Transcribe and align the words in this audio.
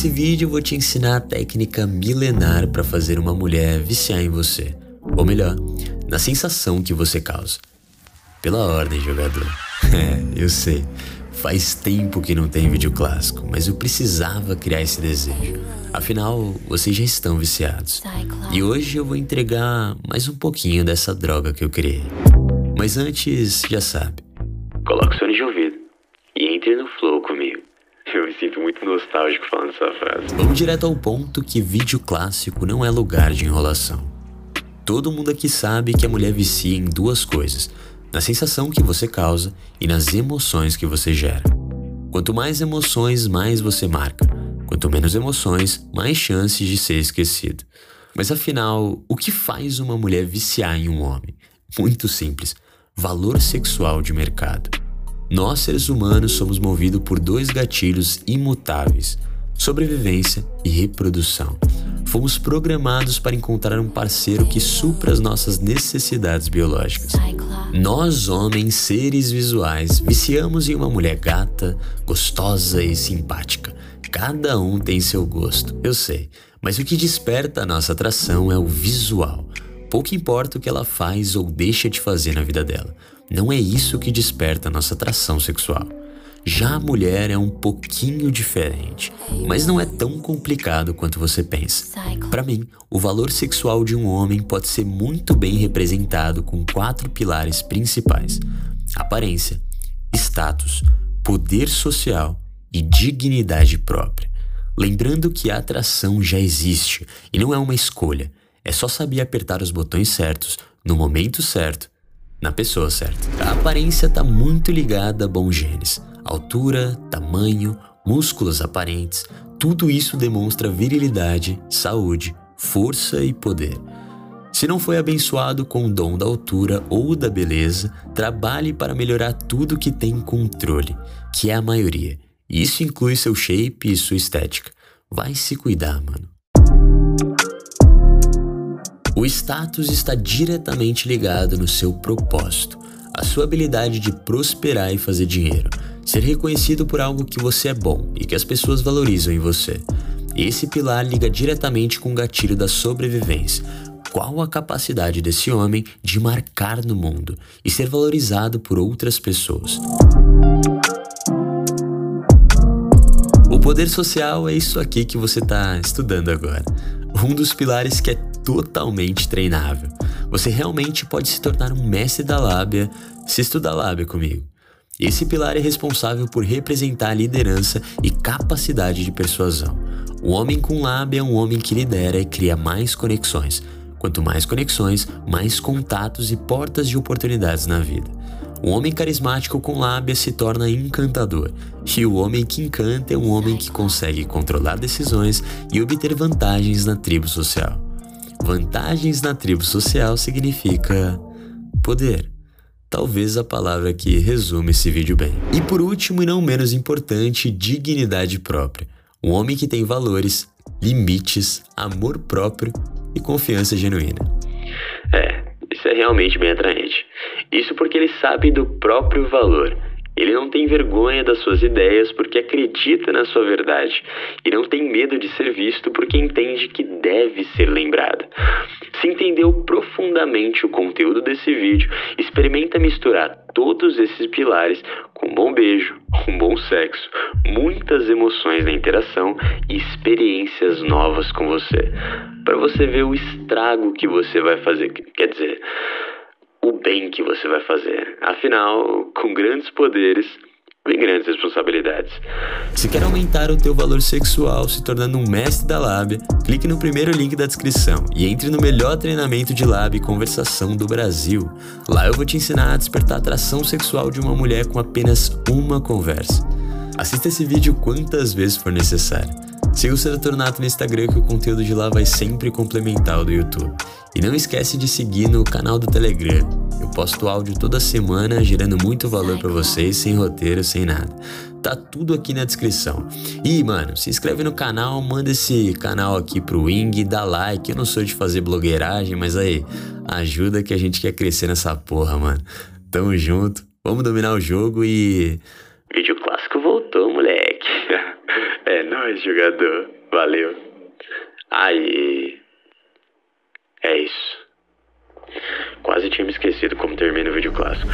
Nesse 0.00 0.14
vídeo 0.14 0.46
eu 0.46 0.50
vou 0.50 0.62
te 0.62 0.74
ensinar 0.74 1.16
a 1.16 1.20
técnica 1.20 1.86
milenar 1.86 2.66
para 2.68 2.82
fazer 2.82 3.18
uma 3.18 3.34
mulher 3.34 3.80
viciar 3.80 4.18
em 4.22 4.30
você, 4.30 4.74
ou 5.14 5.26
melhor, 5.26 5.54
na 6.08 6.18
sensação 6.18 6.82
que 6.82 6.94
você 6.94 7.20
causa. 7.20 7.58
Pela 8.40 8.64
ordem, 8.64 8.98
jogador. 8.98 9.44
É, 9.92 10.42
eu 10.42 10.48
sei. 10.48 10.84
Faz 11.32 11.74
tempo 11.74 12.22
que 12.22 12.34
não 12.34 12.48
tem 12.48 12.70
vídeo 12.70 12.90
clássico, 12.90 13.46
mas 13.46 13.68
eu 13.68 13.74
precisava 13.74 14.56
criar 14.56 14.80
esse 14.80 15.02
desejo. 15.02 15.60
Afinal, 15.92 16.54
vocês 16.66 16.96
já 16.96 17.04
estão 17.04 17.36
viciados. 17.36 18.02
E 18.54 18.62
hoje 18.62 18.96
eu 18.96 19.04
vou 19.04 19.16
entregar 19.16 19.96
mais 20.08 20.28
um 20.28 20.38
pouquinho 20.38 20.82
dessa 20.82 21.14
droga 21.14 21.52
que 21.52 21.62
eu 21.62 21.68
criei. 21.68 22.02
Mas 22.78 22.96
antes, 22.96 23.64
já 23.68 23.82
sabe. 23.82 24.22
Coloque 24.86 25.14
o 25.14 25.18
fone 25.18 25.34
de 25.34 25.42
ouvido 25.42 25.76
e 26.34 26.56
entre 26.56 26.74
no 26.76 26.88
flow 26.98 27.20
comigo. 27.20 27.69
Eu 28.06 28.26
me 28.26 28.34
sinto 28.34 28.60
muito 28.60 28.84
nostálgico 28.84 29.46
falando 29.50 29.70
essa 29.70 29.92
frase. 29.98 30.34
Vamos 30.34 30.58
direto 30.58 30.86
ao 30.86 30.96
ponto 30.96 31.42
que 31.42 31.60
vídeo 31.60 32.00
clássico 32.00 32.66
não 32.66 32.84
é 32.84 32.90
lugar 32.90 33.32
de 33.32 33.44
enrolação. 33.44 34.10
Todo 34.84 35.12
mundo 35.12 35.30
aqui 35.30 35.48
sabe 35.48 35.92
que 35.92 36.04
a 36.04 36.08
mulher 36.08 36.32
vicia 36.32 36.76
em 36.76 36.84
duas 36.84 37.24
coisas: 37.24 37.70
na 38.12 38.20
sensação 38.20 38.70
que 38.70 38.82
você 38.82 39.06
causa 39.06 39.54
e 39.80 39.86
nas 39.86 40.12
emoções 40.12 40.76
que 40.76 40.86
você 40.86 41.14
gera. 41.14 41.44
Quanto 42.10 42.34
mais 42.34 42.60
emoções, 42.60 43.28
mais 43.28 43.60
você 43.60 43.86
marca. 43.86 44.26
Quanto 44.66 44.90
menos 44.90 45.14
emoções, 45.14 45.88
mais 45.94 46.16
chances 46.16 46.66
de 46.66 46.76
ser 46.76 46.98
esquecido. 46.98 47.64
Mas 48.16 48.32
afinal, 48.32 49.04
o 49.08 49.16
que 49.16 49.30
faz 49.30 49.78
uma 49.78 49.96
mulher 49.96 50.24
viciar 50.24 50.76
em 50.76 50.88
um 50.88 51.02
homem? 51.02 51.36
Muito 51.78 52.08
simples: 52.08 52.56
valor 52.96 53.40
sexual 53.40 54.02
de 54.02 54.12
mercado. 54.12 54.89
Nós, 55.30 55.60
seres 55.60 55.88
humanos, 55.88 56.32
somos 56.32 56.58
movidos 56.58 57.00
por 57.04 57.20
dois 57.20 57.48
gatilhos 57.48 58.18
imutáveis: 58.26 59.16
sobrevivência 59.54 60.44
e 60.64 60.68
reprodução. 60.68 61.56
Fomos 62.04 62.36
programados 62.36 63.20
para 63.20 63.36
encontrar 63.36 63.78
um 63.78 63.88
parceiro 63.88 64.44
que 64.44 64.58
supra 64.58 65.12
as 65.12 65.20
nossas 65.20 65.60
necessidades 65.60 66.48
biológicas. 66.48 67.12
Nós, 67.72 68.28
homens, 68.28 68.74
seres 68.74 69.30
visuais, 69.30 70.00
viciamos 70.00 70.68
em 70.68 70.74
uma 70.74 70.90
mulher 70.90 71.14
gata, 71.14 71.78
gostosa 72.04 72.82
e 72.82 72.96
simpática. 72.96 73.72
Cada 74.10 74.58
um 74.58 74.80
tem 74.80 75.00
seu 75.00 75.24
gosto, 75.24 75.78
eu 75.84 75.94
sei, 75.94 76.28
mas 76.60 76.80
o 76.80 76.84
que 76.84 76.96
desperta 76.96 77.62
a 77.62 77.66
nossa 77.66 77.92
atração 77.92 78.50
é 78.50 78.58
o 78.58 78.66
visual. 78.66 79.48
Pouco 79.88 80.12
importa 80.12 80.58
o 80.58 80.60
que 80.60 80.68
ela 80.68 80.84
faz 80.84 81.36
ou 81.36 81.44
deixa 81.44 81.88
de 81.88 82.00
fazer 82.00 82.34
na 82.34 82.42
vida 82.42 82.64
dela. 82.64 82.92
Não 83.30 83.52
é 83.52 83.56
isso 83.56 83.96
que 83.96 84.10
desperta 84.10 84.68
nossa 84.68 84.94
atração 84.94 85.38
sexual. 85.38 85.86
Já 86.44 86.74
a 86.74 86.80
mulher 86.80 87.30
é 87.30 87.38
um 87.38 87.48
pouquinho 87.48 88.28
diferente, 88.32 89.12
mas 89.46 89.66
não 89.66 89.78
é 89.78 89.86
tão 89.86 90.18
complicado 90.18 90.92
quanto 90.92 91.20
você 91.20 91.44
pensa. 91.44 92.00
Para 92.28 92.42
mim, 92.42 92.66
o 92.90 92.98
valor 92.98 93.30
sexual 93.30 93.84
de 93.84 93.94
um 93.94 94.04
homem 94.06 94.42
pode 94.42 94.66
ser 94.66 94.84
muito 94.84 95.36
bem 95.36 95.58
representado 95.58 96.42
com 96.42 96.64
quatro 96.64 97.08
pilares 97.08 97.62
principais: 97.62 98.40
aparência, 98.96 99.60
status, 100.16 100.82
poder 101.22 101.68
social 101.68 102.40
e 102.72 102.82
dignidade 102.82 103.78
própria. 103.78 104.28
Lembrando 104.76 105.30
que 105.30 105.52
a 105.52 105.58
atração 105.58 106.20
já 106.20 106.38
existe 106.40 107.06
e 107.32 107.38
não 107.38 107.54
é 107.54 107.58
uma 107.58 107.74
escolha, 107.74 108.32
é 108.64 108.72
só 108.72 108.88
saber 108.88 109.20
apertar 109.20 109.62
os 109.62 109.70
botões 109.70 110.08
certos, 110.08 110.56
no 110.84 110.96
momento 110.96 111.42
certo 111.42 111.89
na 112.40 112.50
pessoa 112.52 112.90
certa. 112.90 113.28
A 113.44 113.52
aparência 113.52 114.06
está 114.06 114.24
muito 114.24 114.70
ligada 114.70 115.24
a 115.24 115.28
bons 115.28 115.54
genes. 115.54 116.02
Altura, 116.24 116.96
tamanho, 117.10 117.76
músculos 118.06 118.60
aparentes, 118.60 119.24
tudo 119.58 119.90
isso 119.90 120.16
demonstra 120.16 120.70
virilidade, 120.70 121.60
saúde, 121.68 122.34
força 122.56 123.22
e 123.22 123.32
poder. 123.32 123.78
Se 124.52 124.66
não 124.66 124.78
foi 124.78 124.98
abençoado 124.98 125.64
com 125.64 125.86
o 125.86 125.92
dom 125.92 126.18
da 126.18 126.26
altura 126.26 126.82
ou 126.90 127.14
da 127.14 127.30
beleza, 127.30 127.92
trabalhe 128.14 128.72
para 128.72 128.94
melhorar 128.94 129.32
tudo 129.32 129.78
que 129.78 129.92
tem 129.92 130.20
controle, 130.20 130.96
que 131.34 131.50
é 131.50 131.54
a 131.54 131.62
maioria. 131.62 132.18
Isso 132.48 132.82
inclui 132.82 133.16
seu 133.16 133.34
shape 133.34 133.92
e 133.92 133.96
sua 133.96 134.16
estética. 134.16 134.72
Vai 135.10 135.34
se 135.34 135.54
cuidar, 135.56 136.00
mano. 136.00 136.28
O 139.20 139.26
status 139.26 139.90
está 139.90 140.14
diretamente 140.14 141.06
ligado 141.06 141.58
no 141.58 141.68
seu 141.68 141.92
propósito, 141.92 142.78
a 143.12 143.22
sua 143.22 143.44
habilidade 143.44 144.00
de 144.00 144.10
prosperar 144.10 144.94
e 144.94 144.96
fazer 144.96 145.26
dinheiro, 145.26 145.68
ser 146.06 146.20
reconhecido 146.20 146.86
por 146.86 147.02
algo 147.02 147.26
que 147.26 147.38
você 147.38 147.68
é 147.68 147.74
bom 147.74 148.14
e 148.16 148.24
que 148.24 148.34
as 148.34 148.44
pessoas 148.44 148.80
valorizam 148.80 149.30
em 149.30 149.38
você. 149.38 149.78
Esse 150.34 150.68
pilar 150.68 151.06
liga 151.06 151.28
diretamente 151.28 152.00
com 152.00 152.12
o 152.12 152.14
gatilho 152.14 152.56
da 152.56 152.66
sobrevivência. 152.66 153.62
Qual 154.10 154.40
a 154.40 154.48
capacidade 154.48 155.20
desse 155.20 155.50
homem 155.50 155.84
de 156.02 156.18
marcar 156.18 156.82
no 156.82 156.96
mundo 156.96 157.36
e 157.62 157.70
ser 157.70 157.90
valorizado 157.90 158.58
por 158.58 158.78
outras 158.78 159.18
pessoas? 159.18 159.78
O 163.50 163.60
poder 163.60 163.90
social 163.90 164.48
é 164.48 164.54
isso 164.54 164.80
aqui 164.80 165.04
que 165.04 165.18
você 165.18 165.40
está 165.40 165.78
estudando 165.78 166.30
agora. 166.30 166.64
Um 167.22 167.34
dos 167.34 167.52
pilares 167.52 168.00
que 168.00 168.12
é 168.12 168.29
totalmente 168.44 169.28
treinável. 169.28 169.88
Você 170.30 170.50
realmente 170.50 171.06
pode 171.06 171.28
se 171.28 171.40
tornar 171.40 171.72
um 171.72 171.86
mestre 171.86 172.24
da 172.24 172.38
lábia 172.38 172.90
se 173.26 173.40
estudar 173.40 173.74
lábia 173.74 174.06
comigo. 174.06 174.44
Esse 174.98 175.24
pilar 175.24 175.56
é 175.56 175.60
responsável 175.60 176.26
por 176.26 176.44
representar 176.44 177.10
a 177.10 177.14
liderança 177.14 177.80
e 178.02 178.10
capacidade 178.10 179.02
de 179.02 179.10
persuasão. 179.10 179.78
O 180.22 180.32
homem 180.32 180.60
com 180.60 180.82
lábia 180.82 181.20
é 181.20 181.22
um 181.22 181.34
homem 181.34 181.58
que 181.58 181.74
lidera 181.74 182.18
e 182.18 182.24
cria 182.26 182.54
mais 182.54 182.94
conexões. 182.94 183.62
Quanto 183.98 184.22
mais 184.22 184.44
conexões, 184.44 185.08
mais 185.26 185.58
contatos 185.58 186.30
e 186.30 186.36
portas 186.36 186.88
de 186.88 186.98
oportunidades 186.98 187.66
na 187.66 187.78
vida. 187.78 188.10
O 188.62 188.70
homem 188.70 188.92
carismático 188.92 189.58
com 189.58 189.78
lábia 189.78 190.14
se 190.14 190.32
torna 190.32 190.68
encantador, 190.68 191.50
e 191.96 192.04
o 192.04 192.14
homem 192.14 192.44
que 192.44 192.62
encanta 192.62 193.14
é 193.14 193.16
um 193.16 193.30
homem 193.30 193.56
que 193.56 193.70
consegue 193.70 194.26
controlar 194.26 194.78
decisões 194.78 195.42
e 195.72 195.80
obter 195.80 196.14
vantagens 196.14 196.84
na 196.84 196.94
tribo 196.94 197.26
social. 197.26 197.89
Vantagens 198.42 199.22
na 199.22 199.34
tribo 199.34 199.62
social 199.62 200.16
significa 200.16 201.18
poder. 201.82 202.30
Talvez 202.88 203.36
a 203.36 203.44
palavra 203.44 203.92
que 203.92 204.18
resume 204.18 204.70
esse 204.70 204.90
vídeo 204.90 205.14
bem. 205.14 205.32
E 205.54 205.60
por 205.60 205.80
último 205.80 206.22
e 206.22 206.26
não 206.26 206.42
menos 206.42 206.72
importante, 206.72 207.50
dignidade 207.50 208.38
própria. 208.40 208.88
Um 209.22 209.30
homem 209.30 209.56
que 209.56 209.68
tem 209.68 209.84
valores, 209.84 210.48
limites, 210.82 211.62
amor 211.76 212.18
próprio 212.18 212.72
e 213.14 213.20
confiança 213.20 213.76
genuína. 213.76 214.18
É, 215.12 215.44
isso 215.72 215.86
é 215.86 215.94
realmente 215.94 216.38
bem 216.38 216.50
atraente. 216.50 217.06
Isso 217.52 217.74
porque 217.74 217.98
ele 217.98 218.10
sabe 218.20 218.50
do 218.50 218.66
próprio 218.66 219.28
valor 219.28 219.76
ele 220.20 220.34
não 220.34 220.50
tem 220.50 220.66
vergonha 220.66 221.24
das 221.24 221.38
suas 221.38 221.62
ideias 221.62 222.12
porque 222.12 222.38
acredita 222.38 223.10
na 223.10 223.24
sua 223.24 223.42
verdade 223.42 224.02
e 224.44 224.50
não 224.50 224.64
tem 224.64 224.82
medo 224.82 225.18
de 225.18 225.28
ser 225.30 225.50
visto 225.52 225.90
porque 225.90 226.18
entende 226.18 226.68
que 226.68 226.84
deve 226.84 227.44
ser 227.56 227.70
lembrado. 227.70 228.26
Se 229.00 229.08
entendeu 229.08 229.50
profundamente 229.64 230.66
o 230.66 230.68
conteúdo 230.68 231.22
desse 231.22 231.50
vídeo, 231.54 231.90
experimenta 232.18 232.78
misturar 232.78 233.34
todos 233.54 233.98
esses 233.98 234.26
pilares 234.26 234.82
com 235.14 235.30
um 235.30 235.34
bom 235.34 235.54
beijo, 235.54 235.96
um 236.28 236.36
bom 236.36 236.54
sexo, 236.56 237.10
muitas 237.46 238.08
emoções 238.10 238.66
na 238.66 238.72
interação 238.72 239.34
e 239.70 239.76
experiências 239.76 240.82
novas 240.82 241.32
com 241.32 241.48
você, 241.48 241.92
para 242.44 242.56
você 242.56 242.86
ver 242.86 243.04
o 243.04 243.14
estrago 243.14 243.94
que 243.94 244.06
você 244.06 244.40
vai 244.42 244.58
fazer. 244.58 244.90
Quer 244.90 245.28
dizer, 245.28 245.60
o 246.62 246.72
bem 246.72 247.10
que 247.10 247.22
você 247.22 247.48
vai 247.48 247.60
fazer. 247.62 248.18
Afinal, 248.22 249.10
com 249.14 249.34
grandes 249.34 249.70
poderes 249.70 250.26
vem 250.86 250.98
grandes 250.98 251.26
responsabilidades. 251.26 252.12
Se 252.74 252.88
quer 252.88 253.02
aumentar 253.02 253.50
o 253.50 253.56
teu 253.56 253.74
valor 253.74 254.00
sexual 254.00 254.68
se 254.68 254.82
tornando 254.82 255.18
um 255.18 255.28
mestre 255.28 255.66
da 255.66 255.78
lábia, 255.78 256.18
clique 256.44 256.66
no 256.66 256.78
primeiro 256.78 257.10
link 257.10 257.36
da 257.36 257.46
descrição 257.46 258.04
e 258.14 258.26
entre 258.26 258.50
no 258.50 258.60
melhor 258.60 258.96
treinamento 258.96 259.52
de 259.52 259.64
lábia 259.64 259.98
e 259.98 260.02
conversação 260.02 260.76
do 260.76 260.86
Brasil. 260.86 261.48
Lá 261.88 262.06
eu 262.06 262.14
vou 262.14 262.24
te 262.24 262.36
ensinar 262.36 262.74
a 262.74 262.76
despertar 262.76 263.16
a 263.16 263.18
atração 263.18 263.62
sexual 263.62 264.10
de 264.10 264.20
uma 264.20 264.34
mulher 264.34 264.66
com 264.66 264.78
apenas 264.78 265.30
uma 265.50 265.80
conversa. 265.80 266.42
Assista 266.96 267.28
esse 267.28 267.44
vídeo 267.44 267.74
quantas 267.74 268.32
vezes 268.34 268.56
for 268.56 268.72
necessário. 268.72 269.49
Siga 269.72 269.94
o 269.94 269.96
Serotonato 269.96 270.60
no 270.60 270.66
Instagram 270.66 271.06
que 271.06 271.18
o 271.18 271.22
conteúdo 271.22 271.64
de 271.64 271.72
lá 271.72 271.88
vai 271.88 272.04
sempre 272.04 272.50
complementar 272.50 273.20
o 273.20 273.24
do 273.24 273.32
YouTube. 273.32 273.72
E 274.14 274.20
não 274.20 274.34
esquece 274.34 274.76
de 274.76 274.86
seguir 274.86 275.28
no 275.28 275.44
canal 275.44 275.78
do 275.78 275.86
Telegram. 275.86 276.46
Eu 276.80 276.90
posto 276.90 277.28
áudio 277.28 277.54
toda 277.58 277.78
semana, 277.78 278.42
gerando 278.42 278.76
muito 278.82 279.08
valor 279.08 279.38
para 279.38 279.48
vocês, 279.48 279.96
sem 279.96 280.16
roteiro, 280.16 280.62
sem 280.64 280.84
nada. 280.84 281.08
Tá 281.62 281.76
tudo 281.76 282.12
aqui 282.12 282.34
na 282.34 282.44
descrição. 282.44 283.06
E, 283.44 283.62
mano, 283.62 283.96
se 283.96 284.10
inscreve 284.10 284.42
no 284.42 284.52
canal, 284.52 285.00
manda 285.00 285.30
esse 285.30 285.72
canal 285.74 286.16
aqui 286.16 286.40
pro 286.40 286.64
Wing, 286.64 287.04
dá 287.04 287.24
like. 287.24 287.70
Eu 287.70 287.76
não 287.76 287.84
sou 287.84 288.02
de 288.02 288.14
fazer 288.14 288.40
blogueiragem, 288.40 289.14
mas 289.14 289.36
aí, 289.36 289.64
ajuda 290.08 290.62
que 290.62 290.74
a 290.74 290.78
gente 290.78 291.00
quer 291.00 291.12
crescer 291.12 291.46
nessa 291.46 291.76
porra, 291.76 292.18
mano. 292.18 292.40
Tamo 292.90 293.16
junto, 293.16 293.62
vamos 293.84 294.02
dominar 294.02 294.32
o 294.32 294.40
jogo 294.40 294.84
e. 294.84 295.38
Vídeo 295.94 296.16
clássico 296.22 296.60
voltou, 296.60 297.12
moleque. 297.12 297.66
jogador. 299.16 299.90
Valeu. 300.10 300.56
Aí. 301.50 302.40
É 303.82 303.98
isso. 303.98 304.46
Quase 305.82 306.10
tinha 306.10 306.24
me 306.24 306.32
esquecido 306.32 306.76
como 306.76 306.96
termina 306.96 307.30
o 307.30 307.32
vídeo 307.32 307.52
clássico. 307.52 307.90